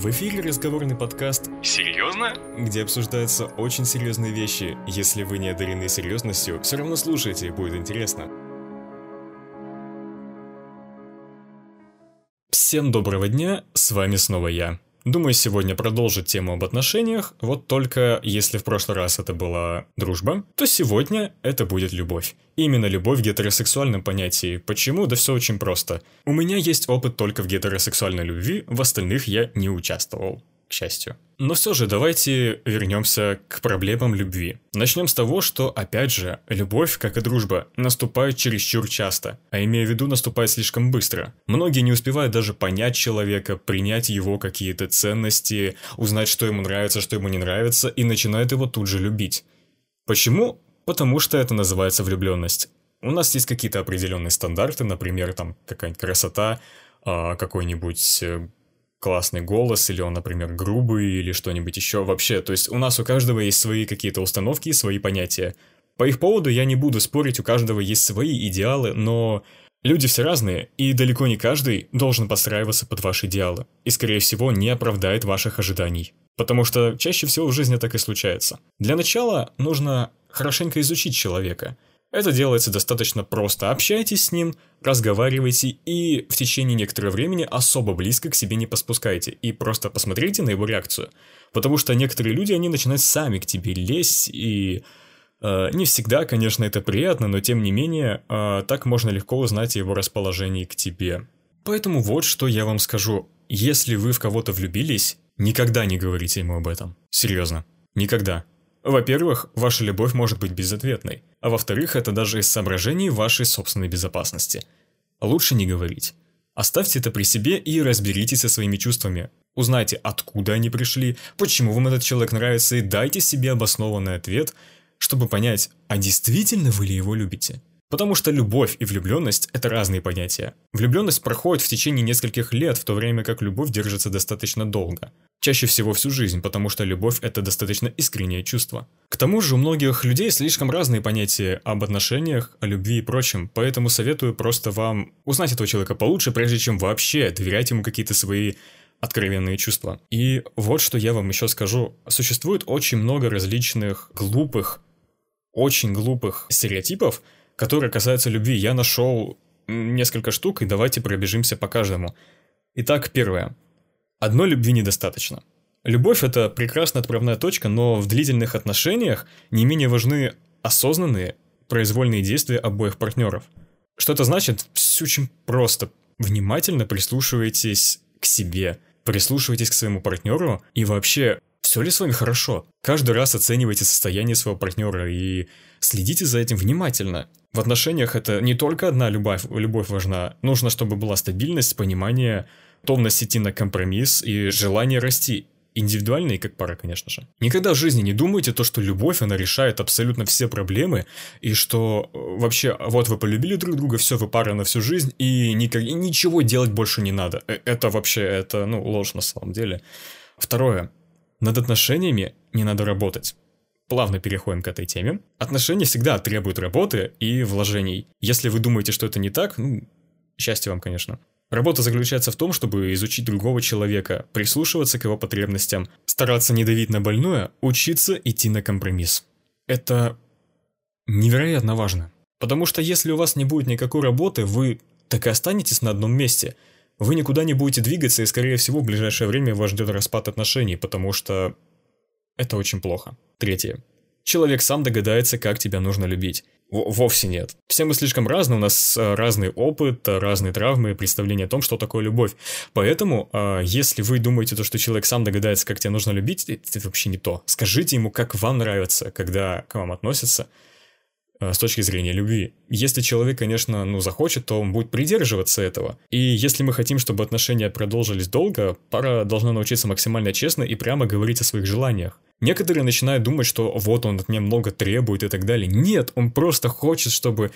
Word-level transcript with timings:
В 0.00 0.08
эфире 0.08 0.40
разговорный 0.40 0.96
подкаст 0.96 1.50
Серьезно? 1.62 2.32
где 2.56 2.84
обсуждаются 2.84 3.44
очень 3.44 3.84
серьезные 3.84 4.32
вещи. 4.32 4.78
Если 4.86 5.24
вы 5.24 5.36
не 5.36 5.50
одарены 5.50 5.90
серьезностью, 5.90 6.58
все 6.62 6.78
равно 6.78 6.96
слушайте, 6.96 7.52
будет 7.52 7.74
интересно. 7.74 8.26
Всем 12.50 12.90
доброго 12.90 13.28
дня, 13.28 13.62
с 13.74 13.92
вами 13.92 14.16
снова 14.16 14.48
я. 14.48 14.78
Думаю, 15.04 15.32
сегодня 15.32 15.74
продолжить 15.74 16.26
тему 16.26 16.52
об 16.52 16.62
отношениях, 16.62 17.34
вот 17.40 17.66
только 17.66 18.20
если 18.22 18.58
в 18.58 18.64
прошлый 18.64 18.96
раз 18.96 19.18
это 19.18 19.32
была 19.32 19.86
дружба, 19.96 20.44
то 20.56 20.66
сегодня 20.66 21.32
это 21.42 21.64
будет 21.64 21.92
любовь. 21.92 22.36
Именно 22.56 22.84
любовь 22.84 23.20
в 23.20 23.22
гетеросексуальном 23.22 24.02
понятии. 24.02 24.58
Почему? 24.58 25.06
Да 25.06 25.16
все 25.16 25.32
очень 25.32 25.58
просто. 25.58 26.02
У 26.26 26.32
меня 26.32 26.58
есть 26.58 26.88
опыт 26.88 27.16
только 27.16 27.42
в 27.42 27.46
гетеросексуальной 27.46 28.24
любви, 28.24 28.64
в 28.66 28.80
остальных 28.82 29.26
я 29.26 29.50
не 29.54 29.70
участвовал 29.70 30.42
к 30.70 30.72
счастью. 30.72 31.16
Но 31.38 31.54
все 31.54 31.74
же 31.74 31.86
давайте 31.86 32.60
вернемся 32.64 33.40
к 33.48 33.60
проблемам 33.60 34.14
любви. 34.14 34.58
Начнем 34.72 35.08
с 35.08 35.14
того, 35.14 35.40
что, 35.40 35.68
опять 35.68 36.12
же, 36.12 36.38
любовь, 36.48 36.96
как 36.98 37.16
и 37.16 37.20
дружба, 37.20 37.66
наступает 37.76 38.36
чересчур 38.36 38.88
часто, 38.88 39.38
а 39.50 39.62
имея 39.64 39.84
в 39.84 39.90
виду 39.90 40.06
наступает 40.06 40.50
слишком 40.50 40.90
быстро. 40.90 41.34
Многие 41.46 41.80
не 41.80 41.92
успевают 41.92 42.32
даже 42.32 42.54
понять 42.54 42.94
человека, 42.94 43.56
принять 43.56 44.10
его 44.10 44.38
какие-то 44.38 44.86
ценности, 44.86 45.76
узнать, 45.96 46.28
что 46.28 46.46
ему 46.46 46.62
нравится, 46.62 47.00
что 47.00 47.16
ему 47.16 47.28
не 47.28 47.38
нравится, 47.38 47.88
и 47.88 48.04
начинают 48.04 48.52
его 48.52 48.66
тут 48.66 48.86
же 48.86 48.98
любить. 48.98 49.44
Почему? 50.06 50.60
Потому 50.84 51.18
что 51.18 51.36
это 51.36 51.52
называется 51.52 52.04
влюбленность. 52.04 52.68
У 53.02 53.10
нас 53.10 53.34
есть 53.34 53.46
какие-то 53.46 53.80
определенные 53.80 54.30
стандарты, 54.30 54.84
например, 54.84 55.32
там 55.32 55.56
какая-нибудь 55.66 56.00
красота, 56.00 56.60
а, 57.02 57.34
какой-нибудь 57.36 58.22
э, 58.22 58.48
классный 59.00 59.40
голос, 59.40 59.90
или 59.90 60.00
он, 60.00 60.12
например, 60.12 60.52
грубый, 60.52 61.10
или 61.10 61.32
что-нибудь 61.32 61.76
еще 61.76 62.04
вообще. 62.04 62.40
То 62.42 62.52
есть 62.52 62.68
у 62.68 62.78
нас 62.78 63.00
у 63.00 63.04
каждого 63.04 63.40
есть 63.40 63.58
свои 63.58 63.86
какие-то 63.86 64.20
установки 64.20 64.68
и 64.68 64.74
свои 64.74 64.98
понятия. 64.98 65.56
По 65.96 66.04
их 66.04 66.20
поводу 66.20 66.50
я 66.50 66.64
не 66.64 66.76
буду 66.76 67.00
спорить, 67.00 67.40
у 67.40 67.42
каждого 67.42 67.80
есть 67.80 68.04
свои 68.04 68.46
идеалы, 68.48 68.94
но 68.94 69.42
люди 69.82 70.06
все 70.06 70.22
разные, 70.22 70.68
и 70.76 70.92
далеко 70.92 71.26
не 71.26 71.36
каждый 71.36 71.88
должен 71.92 72.28
подстраиваться 72.28 72.86
под 72.86 73.02
ваши 73.02 73.26
идеалы, 73.26 73.66
и, 73.84 73.90
скорее 73.90 74.20
всего, 74.20 74.52
не 74.52 74.68
оправдает 74.68 75.24
ваших 75.24 75.58
ожиданий. 75.58 76.12
Потому 76.36 76.64
что 76.64 76.96
чаще 76.96 77.26
всего 77.26 77.46
в 77.46 77.52
жизни 77.52 77.76
так 77.76 77.94
и 77.94 77.98
случается. 77.98 78.60
Для 78.78 78.96
начала 78.96 79.52
нужно 79.58 80.10
хорошенько 80.28 80.80
изучить 80.80 81.16
человека– 81.16 81.76
это 82.12 82.32
делается 82.32 82.72
достаточно 82.72 83.22
просто. 83.22 83.70
Общайтесь 83.70 84.26
с 84.26 84.32
ним, 84.32 84.54
разговаривайте 84.82 85.68
и 85.68 86.26
в 86.28 86.34
течение 86.34 86.74
некоторого 86.74 87.12
времени 87.12 87.46
особо 87.48 87.94
близко 87.94 88.30
к 88.30 88.34
себе 88.34 88.56
не 88.56 88.66
поспускайте. 88.66 89.30
И 89.30 89.52
просто 89.52 89.90
посмотрите 89.90 90.42
на 90.42 90.50
его 90.50 90.64
реакцию. 90.64 91.10
Потому 91.52 91.76
что 91.76 91.94
некоторые 91.94 92.34
люди, 92.34 92.52
они 92.52 92.68
начинают 92.68 93.00
сами 93.00 93.38
к 93.38 93.46
тебе 93.46 93.74
лезть 93.74 94.28
и... 94.32 94.82
Э, 95.40 95.70
не 95.72 95.84
всегда, 95.84 96.24
конечно, 96.24 96.64
это 96.64 96.80
приятно, 96.80 97.28
но 97.28 97.40
тем 97.40 97.62
не 97.62 97.70
менее, 97.70 98.22
э, 98.28 98.62
так 98.66 98.86
можно 98.86 99.10
легко 99.10 99.38
узнать 99.38 99.76
о 99.76 99.78
его 99.78 99.94
расположении 99.94 100.64
к 100.64 100.74
тебе. 100.74 101.26
Поэтому 101.64 102.00
вот 102.00 102.24
что 102.24 102.46
я 102.46 102.64
вам 102.64 102.78
скажу. 102.78 103.28
Если 103.48 103.96
вы 103.96 104.12
в 104.12 104.18
кого-то 104.18 104.52
влюбились, 104.52 105.16
никогда 105.38 105.84
не 105.84 105.96
говорите 105.96 106.40
ему 106.40 106.56
об 106.56 106.68
этом. 106.68 106.96
Серьезно. 107.10 107.64
Никогда. 107.94 108.44
Во-первых, 108.82 109.50
ваша 109.54 109.84
любовь 109.84 110.14
может 110.14 110.38
быть 110.38 110.52
безответной, 110.52 111.22
а 111.40 111.50
во-вторых, 111.50 111.96
это 111.96 112.12
даже 112.12 112.38
из 112.38 112.50
соображений 112.50 113.10
вашей 113.10 113.44
собственной 113.44 113.88
безопасности. 113.88 114.62
Лучше 115.20 115.54
не 115.54 115.66
говорить. 115.66 116.14
Оставьте 116.54 116.98
это 116.98 117.10
при 117.10 117.22
себе 117.22 117.58
и 117.58 117.82
разберитесь 117.82 118.40
со 118.40 118.48
своими 118.48 118.76
чувствами. 118.76 119.30
Узнайте, 119.54 119.96
откуда 119.96 120.54
они 120.54 120.70
пришли, 120.70 121.16
почему 121.36 121.72
вам 121.72 121.88
этот 121.88 122.02
человек 122.02 122.32
нравится, 122.32 122.76
и 122.76 122.80
дайте 122.80 123.20
себе 123.20 123.52
обоснованный 123.52 124.14
ответ, 124.14 124.54
чтобы 124.98 125.28
понять, 125.28 125.70
а 125.88 125.98
действительно 125.98 126.70
вы 126.70 126.86
ли 126.86 126.94
его 126.94 127.14
любите. 127.14 127.62
Потому 127.90 128.14
что 128.14 128.30
любовь 128.30 128.76
и 128.78 128.84
влюбленность– 128.84 129.48
это 129.52 129.68
разные 129.68 130.00
понятия. 130.00 130.54
Влюбленность 130.72 131.22
проходит 131.22 131.64
в 131.64 131.68
течение 131.68 132.04
нескольких 132.04 132.52
лет, 132.54 132.78
в 132.78 132.84
то 132.84 132.94
время 132.94 133.24
как 133.24 133.42
любовь 133.42 133.70
держится 133.70 134.10
достаточно 134.10 134.64
долго. 134.64 135.12
Чаще 135.40 135.66
всего 135.66 135.94
всю 135.94 136.10
жизнь, 136.10 136.42
потому 136.42 136.68
что 136.68 136.84
любовь– 136.84 137.18
это 137.22 137.40
достаточно 137.40 137.88
искреннее 137.88 138.44
чувство. 138.44 138.86
К 139.08 139.16
тому 139.16 139.40
же 139.40 139.54
у 139.54 139.58
многих 139.58 140.04
людей 140.04 140.30
слишком 140.30 140.70
разные 140.70 141.00
понятия 141.00 141.62
об 141.64 141.82
отношениях, 141.82 142.56
о 142.60 142.66
любви 142.66 142.98
и 142.98 143.02
прочем, 143.02 143.48
поэтому 143.48 143.88
советую 143.88 144.34
просто 144.34 144.70
вам 144.70 145.14
узнать 145.24 145.52
этого 145.52 145.66
человека 145.66 145.94
получше, 145.94 146.30
прежде 146.30 146.58
чем 146.58 146.76
вообще 146.76 147.30
доверять 147.30 147.70
ему 147.70 147.82
какие-то 147.82 148.12
свои 148.12 148.52
откровенные 149.00 149.56
чувства. 149.56 149.98
И 150.10 150.42
вот 150.56 150.82
что 150.82 150.98
я 150.98 151.14
вам 151.14 151.30
еще 151.30 151.48
скажу. 151.48 151.96
Существует 152.06 152.64
очень 152.66 152.98
много 152.98 153.30
различных 153.30 154.10
глупых, 154.14 154.82
очень 155.52 155.94
глупых 155.94 156.46
стереотипов, 156.50 157.22
которые 157.56 157.90
касаются 157.90 158.28
любви. 158.28 158.56
Я 158.56 158.74
нашел 158.74 159.38
несколько 159.66 160.32
штук, 160.32 160.60
и 160.60 160.66
давайте 160.66 161.00
пробежимся 161.00 161.56
по 161.56 161.66
каждому. 161.66 162.14
Итак, 162.74 163.10
первое. 163.10 163.56
Одной 164.20 164.50
любви 164.50 164.72
недостаточно. 164.72 165.42
Любовь– 165.82 166.22
это 166.22 166.50
прекрасная 166.50 167.00
отправная 167.00 167.36
точка, 167.36 167.70
но 167.70 167.96
в 167.96 168.06
длительных 168.06 168.54
отношениях 168.54 169.26
не 169.50 169.64
менее 169.64 169.88
важны 169.88 170.34
осознанные, 170.60 171.36
произвольные 171.68 172.20
действия 172.20 172.58
обоих 172.58 172.98
партнеров. 172.98 173.44
Что 173.96 174.12
это 174.12 174.24
значит? 174.24 174.66
Все 174.74 175.04
очень 175.04 175.30
просто. 175.46 175.90
Внимательно 176.18 176.84
прислушивайтесь 176.84 178.00
к 178.20 178.26
себе, 178.26 178.78
прислушивайтесь 179.04 179.70
к 179.70 179.74
своему 179.74 180.02
партнеру 180.02 180.62
и 180.74 180.84
вообще, 180.84 181.40
все 181.62 181.80
ли 181.80 181.90
с 181.90 181.98
вами 181.98 182.12
хорошо. 182.12 182.66
Каждый 182.82 183.12
раз 183.12 183.34
оценивайте 183.34 183.86
состояние 183.86 184.36
своего 184.36 184.58
партнера 184.58 185.10
и 185.10 185.48
следите 185.78 186.26
за 186.26 186.40
этим 186.40 186.58
внимательно. 186.58 187.26
В 187.54 187.60
отношениях 187.60 188.16
это 188.16 188.42
не 188.42 188.54
только 188.54 188.86
одна 188.86 189.08
любовь, 189.08 189.44
любовь 189.48 189.88
важна. 189.88 190.36
Нужно, 190.42 190.68
чтобы 190.68 190.96
была 190.96 191.16
стабильность, 191.16 191.74
понимание, 191.74 192.46
готовность 192.82 193.22
идти 193.22 193.38
на 193.38 193.52
компромисс 193.52 194.22
и 194.22 194.50
желание 194.50 194.98
расти. 194.98 195.46
Индивидуально 195.72 196.32
и 196.32 196.38
как 196.38 196.56
пара, 196.56 196.74
конечно 196.74 197.10
же. 197.10 197.28
Никогда 197.38 197.72
в 197.72 197.76
жизни 197.76 198.02
не 198.02 198.12
думайте 198.12 198.52
то, 198.52 198.64
что 198.64 198.80
любовь, 198.80 199.22
она 199.22 199.36
решает 199.36 199.78
абсолютно 199.78 200.24
все 200.24 200.48
проблемы, 200.48 201.06
и 201.40 201.54
что 201.54 202.10
э, 202.12 202.18
вообще, 202.40 202.76
вот 202.80 203.08
вы 203.08 203.16
полюбили 203.16 203.54
друг 203.54 203.76
друга, 203.76 203.96
все, 203.96 204.16
вы 204.16 204.26
пара 204.26 204.54
на 204.54 204.64
всю 204.64 204.80
жизнь, 204.80 205.14
и, 205.18 205.52
никак, 205.52 205.82
и 205.82 205.92
ничего 205.92 206.42
делать 206.42 206.72
больше 206.72 207.02
не 207.02 207.12
надо. 207.12 207.44
Э, 207.46 207.58
это 207.64 207.88
вообще, 207.88 208.22
это, 208.22 208.66
ну, 208.66 208.82
ложь 208.82 209.14
на 209.14 209.20
самом 209.20 209.52
деле. 209.52 209.80
Второе. 210.38 210.90
Над 211.38 211.56
отношениями 211.56 212.34
не 212.52 212.64
надо 212.64 212.84
работать. 212.84 213.36
Плавно 213.88 214.18
переходим 214.18 214.62
к 214.62 214.68
этой 214.68 214.86
теме. 214.86 215.20
Отношения 215.38 215.84
всегда 215.84 216.18
требуют 216.18 216.58
работы 216.58 217.12
и 217.20 217.44
вложений. 217.44 218.08
Если 218.20 218.48
вы 218.48 218.58
думаете, 218.58 218.90
что 218.90 219.06
это 219.06 219.20
не 219.20 219.30
так, 219.30 219.56
ну, 219.56 219.82
счастье 220.36 220.72
вам, 220.72 220.80
конечно. 220.80 221.20
Работа 221.50 221.82
заключается 221.82 222.30
в 222.30 222.36
том, 222.36 222.52
чтобы 222.52 222.92
изучить 222.94 223.24
другого 223.24 223.60
человека, 223.60 224.26
прислушиваться 224.32 224.98
к 224.98 225.04
его 225.04 225.16
потребностям, 225.16 225.88
стараться 226.06 226.52
не 226.52 226.64
давить 226.64 226.90
на 226.90 227.00
больное, 227.00 227.50
учиться 227.60 228.14
идти 228.14 228.48
на 228.48 228.62
компромисс. 228.62 229.24
Это 229.66 230.16
невероятно 231.06 231.74
важно. 231.74 232.12
Потому 232.38 232.66
что 232.66 232.80
если 232.80 233.10
у 233.10 233.16
вас 233.16 233.34
не 233.34 233.44
будет 233.44 233.66
никакой 233.66 234.00
работы, 234.00 234.44
вы 234.44 234.80
так 235.08 235.26
и 235.26 235.30
останетесь 235.30 235.82
на 235.82 235.90
одном 235.90 236.12
месте. 236.12 236.54
Вы 236.98 237.16
никуда 237.16 237.42
не 237.42 237.54
будете 237.54 237.80
двигаться, 237.80 238.22
и, 238.22 238.26
скорее 238.26 238.56
всего, 238.56 238.80
в 238.80 238.84
ближайшее 238.84 239.26
время 239.26 239.54
вас 239.54 239.70
ждет 239.72 239.88
распад 239.90 240.28
отношений, 240.28 240.76
потому 240.76 241.12
что 241.12 241.56
это 242.36 242.56
очень 242.56 242.80
плохо. 242.80 243.16
Третье. 243.38 243.82
Человек 244.22 244.62
сам 244.62 244.82
догадается, 244.84 245.36
как 245.36 245.58
тебя 245.58 245.80
нужно 245.80 246.04
любить. 246.04 246.44
Вовсе 246.70 247.26
нет. 247.26 247.56
Все 247.66 247.84
мы 247.84 247.94
слишком 247.94 248.28
разные, 248.28 248.56
у 248.56 248.60
нас 248.60 248.96
э, 248.96 249.14
разный 249.14 249.50
опыт, 249.50 250.06
э, 250.06 250.18
разные 250.18 250.52
травмы, 250.52 250.94
представление 250.94 251.46
о 251.46 251.48
том, 251.48 251.62
что 251.62 251.76
такое 251.76 252.04
любовь. 252.04 252.32
Поэтому, 252.72 253.28
э, 253.32 253.62
если 253.64 254.02
вы 254.02 254.20
думаете, 254.20 254.54
то, 254.54 254.62
что 254.62 254.78
человек 254.78 255.04
сам 255.04 255.24
догадается, 255.24 255.66
как 255.66 255.80
тебя 255.80 255.90
нужно 255.90 256.12
любить, 256.12 256.48
это 256.48 256.80
вообще 256.84 257.08
не 257.08 257.18
то. 257.18 257.42
Скажите 257.46 257.96
ему, 257.96 258.10
как 258.10 258.34
вам 258.36 258.58
нравится, 258.58 259.10
когда 259.10 259.64
к 259.68 259.74
вам 259.74 259.90
относятся 259.90 260.46
с 261.40 261.58
точки 261.58 261.80
зрения 261.80 262.12
любви. 262.12 262.52
Если 262.68 263.00
человек, 263.00 263.38
конечно, 263.38 263.84
ну, 263.84 264.00
захочет, 264.00 264.46
то 264.46 264.60
он 264.60 264.72
будет 264.72 264.90
придерживаться 264.90 265.62
этого. 265.62 265.98
И 266.10 266.18
если 266.18 266.62
мы 266.62 266.72
хотим, 266.72 266.98
чтобы 266.98 267.24
отношения 267.24 267.70
продолжились 267.70 268.28
долго, 268.28 268.76
пара 268.90 269.24
должна 269.24 269.52
научиться 269.52 269.88
максимально 269.88 270.32
честно 270.32 270.62
и 270.62 270.74
прямо 270.74 271.06
говорить 271.06 271.40
о 271.40 271.44
своих 271.44 271.66
желаниях. 271.66 272.20
Некоторые 272.40 272.84
начинают 272.84 273.22
думать, 273.22 273.46
что 273.46 273.70
вот 273.76 274.06
он 274.06 274.18
от 274.18 274.28
меня 274.28 274.40
много 274.40 274.70
требует 274.70 275.22
и 275.22 275.28
так 275.28 275.44
далее. 275.44 275.66
Нет, 275.66 276.10
он 276.14 276.30
просто 276.30 276.68
хочет, 276.68 277.12
чтобы 277.12 277.50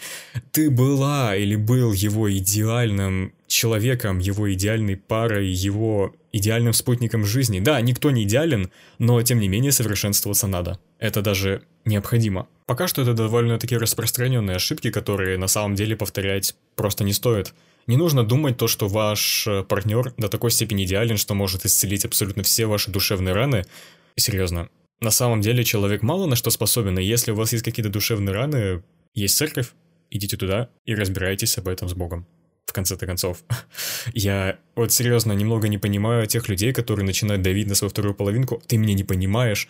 ты 0.53 0.71
была 0.71 1.35
или 1.35 1.57
был 1.57 1.93
его 1.93 2.31
идеальным 2.31 3.33
человеком, 3.47 4.19
его 4.19 4.53
идеальной 4.53 4.97
парой, 4.97 5.49
его 5.49 6.15
идеальным 6.33 6.75
спутником 6.75 7.25
жизни. 7.25 7.61
Да, 7.61 7.81
никто 7.81 8.11
не 8.11 8.25
идеален, 8.25 8.71
но 8.99 9.23
тем 9.23 9.41
не 9.41 9.49
менее 9.49 9.73
совершенствоваться 9.73 10.47
надо. 10.47 10.79
Это 10.99 11.23
даже 11.23 11.63
необходимо. 11.87 12.49
Пока 12.67 12.89
что 12.89 13.03
это 13.03 13.13
довольно-таки 13.13 13.77
распространенные 13.77 14.57
ошибки, 14.57 14.91
которые 14.91 15.37
на 15.37 15.49
самом 15.49 15.75
деле 15.75 15.97
повторять 15.97 16.55
просто 16.77 17.05
не 17.05 17.13
стоит. 17.13 17.53
Не 17.87 17.97
нужно 17.99 18.25
думать 18.25 18.57
то, 18.57 18.69
что 18.69 18.89
ваш 18.89 19.47
э, 19.47 19.63
партнер 19.63 20.15
до 20.17 20.29
такой 20.29 20.51
степени 20.51 20.85
идеален, 20.85 21.19
что 21.19 21.35
может 21.35 21.67
исцелить 21.67 22.07
абсолютно 22.07 22.43
все 22.43 22.65
ваши 22.65 22.91
душевные 22.91 23.35
раны. 23.35 23.67
Серьезно, 24.17 24.71
на 25.01 25.11
самом 25.11 25.43
деле 25.43 25.65
человек 25.65 26.03
мало 26.03 26.25
на 26.25 26.37
что 26.37 26.49
способен, 26.49 26.99
и 26.99 27.05
если 27.05 27.33
у 27.33 27.35
вас 27.35 27.53
есть 27.53 27.65
какие-то 27.65 27.91
душевные 27.91 28.35
раны, 28.35 28.83
есть 29.13 29.37
церковь, 29.37 29.73
идите 30.11 30.39
туда 30.39 30.71
и 30.87 30.95
разбирайтесь 30.95 31.59
об 31.59 31.69
этом 31.69 31.91
с 31.91 31.93
Богом. 31.93 32.27
В 32.65 32.73
конце-то 32.73 33.05
концов. 33.05 33.45
Я 34.15 34.59
вот 34.75 34.91
серьезно 34.91 35.33
немного 35.33 35.69
не 35.69 35.77
понимаю 35.77 36.27
тех 36.27 36.49
людей, 36.49 36.73
которые 36.73 37.05
начинают 37.05 37.43
давить 37.43 37.69
на 37.69 37.75
свою 37.75 37.91
вторую 37.91 38.15
половинку. 38.15 38.63
Ты 38.67 38.79
меня 38.79 38.95
не 38.95 39.05
понимаешь, 39.05 39.69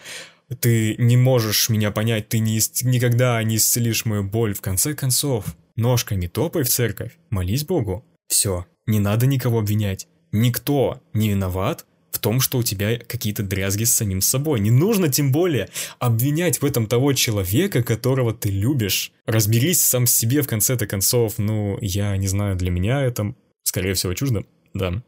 ты 0.61 0.96
не 0.99 1.17
можешь 1.17 1.69
меня 1.69 1.91
понять, 1.91 2.29
ты 2.29 2.38
не, 2.38 2.61
никогда 2.82 3.43
не 3.43 3.56
исцелишь 3.56 4.05
мою 4.05 4.25
боль. 4.25 4.55
В 4.55 4.61
конце 4.61 4.94
концов, 4.94 5.56
ножками 5.76 6.26
топай 6.26 6.62
в 6.62 6.69
церковь, 6.69 7.12
молись 7.31 7.64
Богу. 7.64 8.05
Все, 8.29 8.67
не 8.87 9.00
надо 9.00 9.26
никого 9.26 9.58
обвинять. 9.58 10.08
Никто 10.32 11.00
не 11.12 11.31
виноват 11.31 11.87
в 12.11 12.19
том, 12.19 12.41
что 12.41 12.58
у 12.58 12.62
тебя 12.62 12.99
какие-то 12.99 13.43
дрязги 13.43 13.85
с 13.85 13.94
самим 13.94 14.20
собой. 14.20 14.61
Не 14.61 14.70
нужно 14.70 15.08
тем 15.08 15.32
более 15.32 15.69
обвинять 15.99 16.62
в 16.62 16.64
этом 16.64 16.87
того 16.87 17.12
человека, 17.12 17.82
которого 17.82 18.32
ты 18.32 18.50
любишь. 18.50 19.12
Разберись 19.26 19.82
сам 19.82 20.06
с 20.06 20.14
себе 20.14 20.43
в 20.43 20.46
конце-то 20.46 20.87
концов. 20.87 21.35
Ну, 21.38 21.79
я 21.81 22.17
не 22.17 22.29
знаю, 22.29 22.56
для 22.56 22.70
меня 22.70 23.02
это, 23.02 23.35
скорее 23.62 23.94
всего, 23.94 24.14
чуждо. 24.14 24.44
Да. 24.75 25.02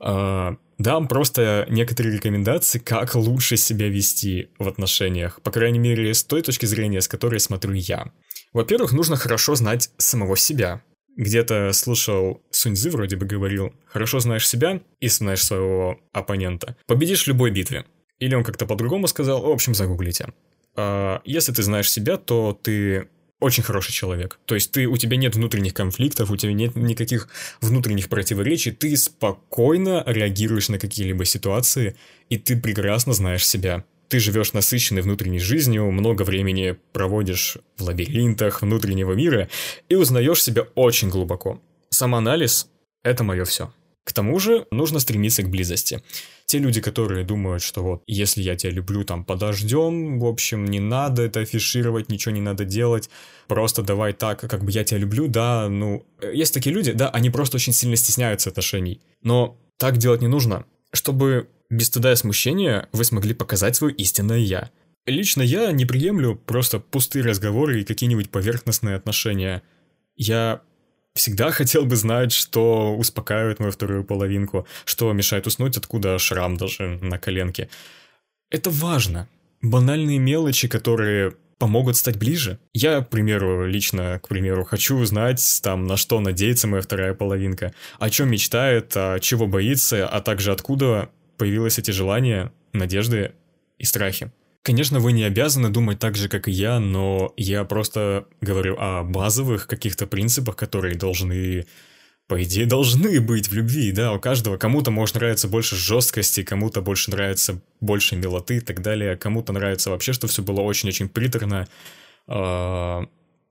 А, 0.00 0.56
дам 0.78 1.08
просто 1.08 1.66
некоторые 1.68 2.16
рекомендации, 2.16 2.78
как 2.78 3.14
лучше 3.14 3.56
себя 3.56 3.88
вести 3.88 4.50
в 4.58 4.68
отношениях. 4.68 5.40
По 5.42 5.50
крайней 5.50 5.78
мере, 5.78 6.14
с 6.14 6.24
той 6.24 6.42
точки 6.42 6.66
зрения, 6.66 7.00
с 7.00 7.08
которой 7.08 7.40
смотрю 7.40 7.74
я. 7.74 8.12
Во-первых, 8.52 8.92
нужно 8.92 9.16
хорошо 9.16 9.54
знать 9.54 9.90
самого 9.98 10.36
себя 10.36 10.82
где-то 11.18 11.72
слушал 11.72 12.40
Суньзы 12.50 12.90
вроде 12.90 13.16
бы 13.16 13.26
говорил, 13.26 13.74
хорошо 13.86 14.20
знаешь 14.20 14.48
себя 14.48 14.80
и 15.00 15.08
знаешь 15.08 15.44
своего 15.44 15.98
оппонента, 16.12 16.76
победишь 16.86 17.24
в 17.24 17.26
любой 17.26 17.50
битве. 17.50 17.84
Или 18.20 18.34
он 18.34 18.44
как-то 18.44 18.66
по-другому 18.66 19.06
сказал, 19.08 19.42
в 19.42 19.50
общем, 19.50 19.74
загуглите. 19.74 20.32
А 20.76 21.20
если 21.24 21.52
ты 21.52 21.62
знаешь 21.62 21.90
себя, 21.90 22.16
то 22.16 22.58
ты 22.60 23.08
очень 23.40 23.62
хороший 23.62 23.92
человек. 23.92 24.38
То 24.44 24.54
есть 24.54 24.72
ты, 24.72 24.86
у 24.86 24.96
тебя 24.96 25.16
нет 25.16 25.36
внутренних 25.36 25.74
конфликтов, 25.74 26.30
у 26.30 26.36
тебя 26.36 26.52
нет 26.52 26.76
никаких 26.76 27.28
внутренних 27.60 28.08
противоречий, 28.08 28.72
ты 28.72 28.96
спокойно 28.96 30.02
реагируешь 30.06 30.68
на 30.68 30.78
какие-либо 30.78 31.24
ситуации, 31.24 31.96
и 32.28 32.38
ты 32.38 32.56
прекрасно 32.56 33.12
знаешь 33.12 33.46
себя 33.46 33.84
ты 34.08 34.18
живешь 34.20 34.54
насыщенной 34.54 35.02
внутренней 35.02 35.38
жизнью, 35.38 35.90
много 35.90 36.22
времени 36.22 36.76
проводишь 36.92 37.58
в 37.76 37.82
лабиринтах 37.82 38.62
внутреннего 38.62 39.12
мира 39.12 39.48
и 39.88 39.94
узнаешь 39.94 40.42
себя 40.42 40.62
очень 40.74 41.10
глубоко. 41.10 41.60
Самоанализ– 41.90 42.68
это 43.02 43.22
мое 43.22 43.44
все. 43.44 43.70
К 44.08 44.12
тому 44.14 44.38
же 44.38 44.66
нужно 44.70 45.00
стремиться 45.00 45.42
к 45.42 45.50
близости. 45.50 46.02
Те 46.46 46.60
люди, 46.60 46.80
которые 46.80 47.26
думают, 47.26 47.62
что 47.62 47.82
вот 47.82 48.02
если 48.06 48.40
я 48.40 48.56
тебя 48.56 48.72
люблю, 48.72 49.04
там 49.04 49.22
подождем, 49.22 50.18
в 50.18 50.24
общем, 50.24 50.64
не 50.64 50.80
надо 50.80 51.24
это 51.24 51.40
афишировать, 51.40 52.08
ничего 52.08 52.34
не 52.34 52.40
надо 52.40 52.64
делать, 52.64 53.10
просто 53.48 53.82
давай 53.82 54.14
так, 54.14 54.40
как 54.40 54.64
бы 54.64 54.70
я 54.70 54.82
тебя 54.82 54.96
люблю, 55.00 55.28
да, 55.28 55.68
ну, 55.68 56.06
есть 56.22 56.54
такие 56.54 56.74
люди, 56.74 56.92
да, 56.92 57.10
они 57.10 57.28
просто 57.28 57.56
очень 57.56 57.74
сильно 57.74 57.96
стесняются 57.96 58.48
отношений. 58.48 59.02
Но 59.22 59.58
так 59.76 59.98
делать 59.98 60.22
не 60.22 60.28
нужно. 60.28 60.64
Чтобы 60.90 61.50
без 61.68 61.88
стыда 61.88 62.12
и 62.12 62.16
смущения 62.16 62.88
вы 62.92 63.04
смогли 63.04 63.34
показать 63.34 63.76
свое 63.76 63.94
истинное 63.94 64.38
«я». 64.38 64.70
Лично 65.04 65.42
я 65.42 65.70
не 65.70 65.84
приемлю 65.84 66.34
просто 66.34 66.80
пустые 66.80 67.26
разговоры 67.26 67.82
и 67.82 67.84
какие-нибудь 67.84 68.30
поверхностные 68.30 68.96
отношения. 68.96 69.62
Я 70.16 70.62
всегда 71.18 71.50
хотел 71.50 71.84
бы 71.84 71.96
знать, 71.96 72.32
что 72.32 72.96
успокаивает 72.96 73.58
мою 73.58 73.72
вторую 73.72 74.04
половинку, 74.04 74.66
что 74.84 75.12
мешает 75.12 75.46
уснуть, 75.46 75.76
откуда 75.76 76.18
шрам 76.18 76.56
даже 76.56 76.98
на 77.02 77.18
коленке. 77.18 77.68
Это 78.50 78.70
важно. 78.70 79.28
Банальные 79.60 80.18
мелочи, 80.18 80.68
которые 80.68 81.34
помогут 81.58 81.96
стать 81.96 82.16
ближе. 82.16 82.58
Я, 82.72 83.00
к 83.00 83.10
примеру, 83.10 83.66
лично, 83.66 84.20
к 84.22 84.28
примеру, 84.28 84.64
хочу 84.64 84.96
узнать, 84.96 85.60
там, 85.62 85.86
на 85.86 85.96
что 85.96 86.20
надеется 86.20 86.68
моя 86.68 86.82
вторая 86.82 87.14
половинка, 87.14 87.74
о 87.98 88.10
чем 88.10 88.30
мечтает, 88.30 88.92
а 88.94 89.18
чего 89.18 89.48
боится, 89.48 90.08
а 90.08 90.20
также 90.20 90.52
откуда 90.52 91.10
появились 91.36 91.78
эти 91.78 91.90
желания, 91.90 92.52
надежды 92.72 93.32
и 93.78 93.84
страхи. 93.84 94.30
Конечно, 94.62 95.00
вы 95.00 95.12
не 95.12 95.24
обязаны 95.24 95.70
думать 95.70 95.98
так 95.98 96.16
же, 96.16 96.28
как 96.28 96.48
и 96.48 96.50
я, 96.50 96.78
но 96.78 97.32
я 97.36 97.64
просто 97.64 98.26
говорю 98.40 98.76
о 98.78 99.02
базовых 99.02 99.66
каких-то 99.66 100.06
принципах, 100.06 100.56
которые 100.56 100.94
должны, 100.94 101.66
по 102.26 102.42
идее, 102.42 102.66
должны 102.66 103.20
быть 103.20 103.48
в 103.48 103.54
любви, 103.54 103.92
да, 103.92 104.12
у 104.12 104.20
каждого. 104.20 104.58
Кому-то 104.58 104.90
может 104.90 105.14
нравиться 105.14 105.48
больше 105.48 105.76
жесткости, 105.76 106.42
кому-то 106.42 106.82
больше 106.82 107.10
нравится 107.10 107.62
больше 107.80 108.16
милоты 108.16 108.56
и 108.56 108.60
так 108.60 108.82
далее, 108.82 109.16
кому-то 109.16 109.52
нравится 109.52 109.90
вообще, 109.90 110.12
что 110.12 110.26
все 110.26 110.42
было 110.42 110.60
очень-очень 110.60 111.08
приторно. 111.08 111.66
А, 112.26 113.06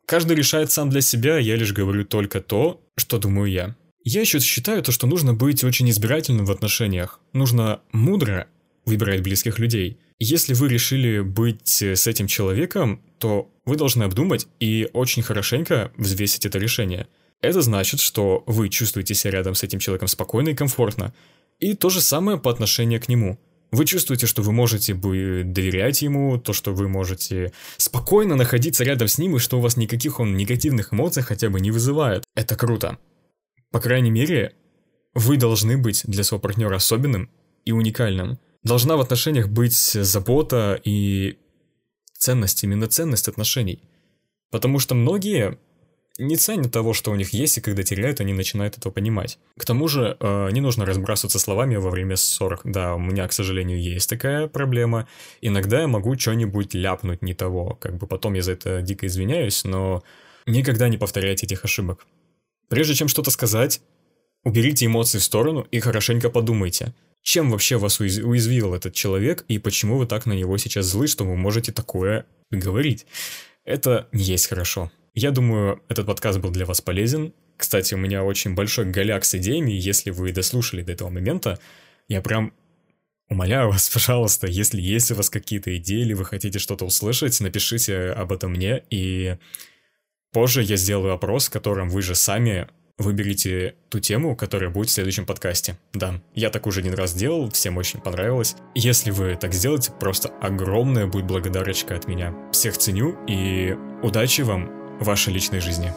каждый 0.05 0.35
решает 0.35 0.71
сам 0.71 0.89
для 0.89 1.01
себя, 1.01 1.39
я 1.39 1.55
лишь 1.55 1.73
говорю 1.73 2.05
только 2.05 2.41
то, 2.41 2.79
что 2.95 3.17
думаю 3.17 3.49
я. 3.49 3.75
Я 4.03 4.21
еще 4.21 4.39
считаю 4.39 4.83
то, 4.83 4.91
что 4.91 5.07
нужно 5.07 5.33
быть 5.33 5.63
очень 5.63 5.89
избирательным 5.89 6.45
в 6.45 6.51
отношениях. 6.51 7.19
Нужно 7.33 7.81
мудро 7.91 8.47
выбирать 8.87 9.21
близких 9.21 9.59
людей. 9.59 9.99
Если 10.17 10.53
вы 10.53 10.69
решили 10.69 11.19
быть 11.19 11.81
с 11.81 12.07
этим 12.07 12.25
человеком, 12.25 13.01
то 13.19 13.51
вы 13.65 13.75
должны 13.75 14.03
обдумать 14.03 14.47
и 14.59 14.89
очень 14.93 15.21
хорошенько 15.21 15.91
взвесить 15.97 16.45
это 16.45 16.57
решение. 16.57 17.07
Это 17.41 17.61
значит, 17.61 17.99
что 17.99 18.43
вы 18.47 18.69
чувствуете 18.69 19.13
себя 19.13 19.31
рядом 19.31 19.53
с 19.53 19.61
этим 19.61 19.79
человеком 19.79 20.07
спокойно 20.07 20.49
и 20.49 20.55
комфортно. 20.55 21.13
И 21.59 21.75
то 21.75 21.89
же 21.89 22.01
самое 22.01 22.39
по 22.39 22.49
отношению 22.49 23.01
к 23.01 23.09
нему. 23.09 23.37
Вы 23.71 23.85
чувствуете, 23.85 24.25
что 24.25 24.41
вы 24.41 24.53
можете 24.53 24.93
бы 24.93 25.43
доверять 25.45 26.01
ему, 26.01 26.37
то, 26.39 26.53
что 26.53 26.73
вы 26.73 26.87
можете 26.87 27.51
спокойно 27.75 28.35
находиться 28.35 28.85
рядом 28.85 29.09
с 29.09 29.17
ним, 29.17 29.35
и 29.35 29.39
что 29.39 29.57
у 29.57 29.61
вас 29.61 29.75
никаких 29.75 30.21
он 30.21 30.37
негативных 30.37 30.93
эмоций 30.93 31.21
хотя 31.21 31.49
бы 31.49 31.59
не 31.59 31.71
вызывает. 31.71 32.23
Это 32.35 32.55
круто. 32.55 32.97
По 33.71 33.81
крайней 33.81 34.11
мере, 34.11 34.53
вы 35.13 35.35
должны 35.35 35.77
быть 35.77 36.03
для 36.05 36.23
своего 36.23 36.41
партнера 36.41 36.77
особенным 36.77 37.29
и 37.65 37.73
уникальным. 37.73 38.39
Должна 38.63 38.97
в 38.97 39.01
отношениях 39.01 39.47
быть 39.49 39.73
забота 39.73 40.79
и 40.83 41.37
ценность, 42.17 42.63
именно 42.63 42.87
ценность 42.87 43.27
отношений. 43.27 43.81
Потому 44.51 44.79
что 44.79 44.95
многие 44.95 45.57
не 46.19 46.35
ценят 46.35 46.71
того, 46.71 46.93
что 46.93 47.11
у 47.11 47.15
них 47.15 47.31
есть, 47.31 47.57
и 47.57 47.61
когда 47.61 47.83
теряют, 47.83 48.21
они 48.21 48.33
начинают 48.33 48.77
это 48.77 48.89
понимать. 48.89 49.37
К 49.57 49.65
тому 49.65 49.87
же, 49.87 50.17
э, 50.19 50.49
не 50.51 50.61
нужно 50.61 50.85
разбрасываться 50.85 51.37
словами 51.37 51.75
во 51.75 51.89
время 51.89 52.15
ссор. 52.15 52.59
Да, 52.63 52.95
у 52.95 52.99
меня, 52.99 53.27
к 53.27 53.33
сожалению, 53.33 53.79
есть 53.79 54.09
такая 54.09 54.47
проблема. 54.47 55.07
Иногда 55.41 55.81
я 55.81 55.87
могу 55.87 56.17
что-нибудь 56.17 56.73
ляпнуть 56.73 57.21
не 57.21 57.33
того. 57.33 57.77
Как 57.79 57.97
бы 57.97 58.07
потом 58.07 58.33
я 58.33 58.41
за 58.41 58.53
это 58.53 58.81
дико 58.81 59.05
извиняюсь, 59.05 59.63
но 59.63 60.03
никогда 60.47 60.89
не 60.89 60.97
повторяйте 60.97 61.45
этих 61.45 61.63
ошибок. 61.63 62.07
Прежде 62.67 62.95
чем 62.95 63.07
что-то 63.07 63.29
сказать, 63.29 63.81
уберите 64.43 64.87
эмоции 64.87 65.19
в 65.19 65.23
сторону 65.23 65.67
и 65.71 65.79
хорошенько 65.79 66.29
подумайте, 66.29 66.93
чем 67.27 67.51
вообще 67.51 67.75
вас 67.75 67.99
уязвил 67.99 68.73
этот 68.73 68.93
человек 68.93 69.43
и 69.49 69.59
почему 69.59 69.97
вы 69.97 70.07
так 70.07 70.25
на 70.27 70.31
него 70.31 70.57
сейчас 70.57 70.85
злы, 70.85 71.07
что 71.07 71.25
вы 71.25 71.35
можете 71.35 71.73
такое 71.73 72.25
говорить. 72.51 73.05
Это 73.65 74.07
не 74.13 74.23
есть 74.23 74.47
хорошо. 74.47 74.93
Я 75.13 75.31
думаю, 75.31 75.83
этот 75.89 76.07
подкаст 76.07 76.39
был 76.39 76.51
для 76.51 76.65
вас 76.65 76.79
полезен. 76.79 77.33
Кстати, 77.57 77.95
у 77.95 77.97
меня 77.97 78.23
очень 78.23 78.55
большой 78.55 78.85
голяк 78.85 79.25
с 79.25 79.35
идеями, 79.35 79.71
если 79.71 80.09
вы 80.09 80.31
дослушали 80.31 80.83
до 80.83 80.93
этого 80.93 81.09
момента, 81.09 81.59
я 82.07 82.21
прям 82.21 82.53
Умоляю 83.29 83.71
вас, 83.71 83.89
пожалуйста, 83.93 84.47
если 84.47 84.79
есть 84.79 85.11
у 85.11 85.15
вас 85.15 85.29
какие-то 85.29 85.75
идеи 85.75 86.03
или 86.03 86.13
вы 86.13 86.23
хотите 86.23 86.59
что-то 86.59 86.85
услышать, 86.85 87.41
напишите 87.41 88.11
об 88.11 88.31
этом 88.31 88.51
мне, 88.51 88.83
и 88.89 89.35
Позже 90.31 90.61
я 90.61 90.75
сделаю 90.75 91.13
опрос, 91.13 91.47
в 91.47 91.51
котором 91.51 91.89
вы 91.89 92.01
же 92.01 92.13
сами 92.13 92.67
выберите 92.97 93.75
ту 93.89 93.99
тему, 93.99 94.35
которая 94.35 94.69
будет 94.69 94.89
в 94.89 94.91
следующем 94.91 95.25
подкасте. 95.25 95.77
Да, 95.93 96.19
я 96.33 96.49
так 96.49 96.67
уже 96.67 96.81
один 96.81 96.93
раз 96.93 97.13
делал, 97.13 97.49
всем 97.51 97.77
очень 97.77 97.99
понравилось. 97.99 98.55
Если 98.75 99.11
вы 99.11 99.35
так 99.35 99.53
сделаете, 99.53 99.91
просто 99.99 100.29
огромная 100.41 101.07
будет 101.07 101.25
благодарочка 101.25 101.95
от 101.95 102.07
меня. 102.07 102.33
Всех 102.51 102.77
ценю 102.77 103.15
и 103.27 103.77
удачи 104.01 104.41
вам 104.41 104.71
в 104.99 105.05
вашей 105.05 105.33
личной 105.33 105.59
жизни. 105.59 105.93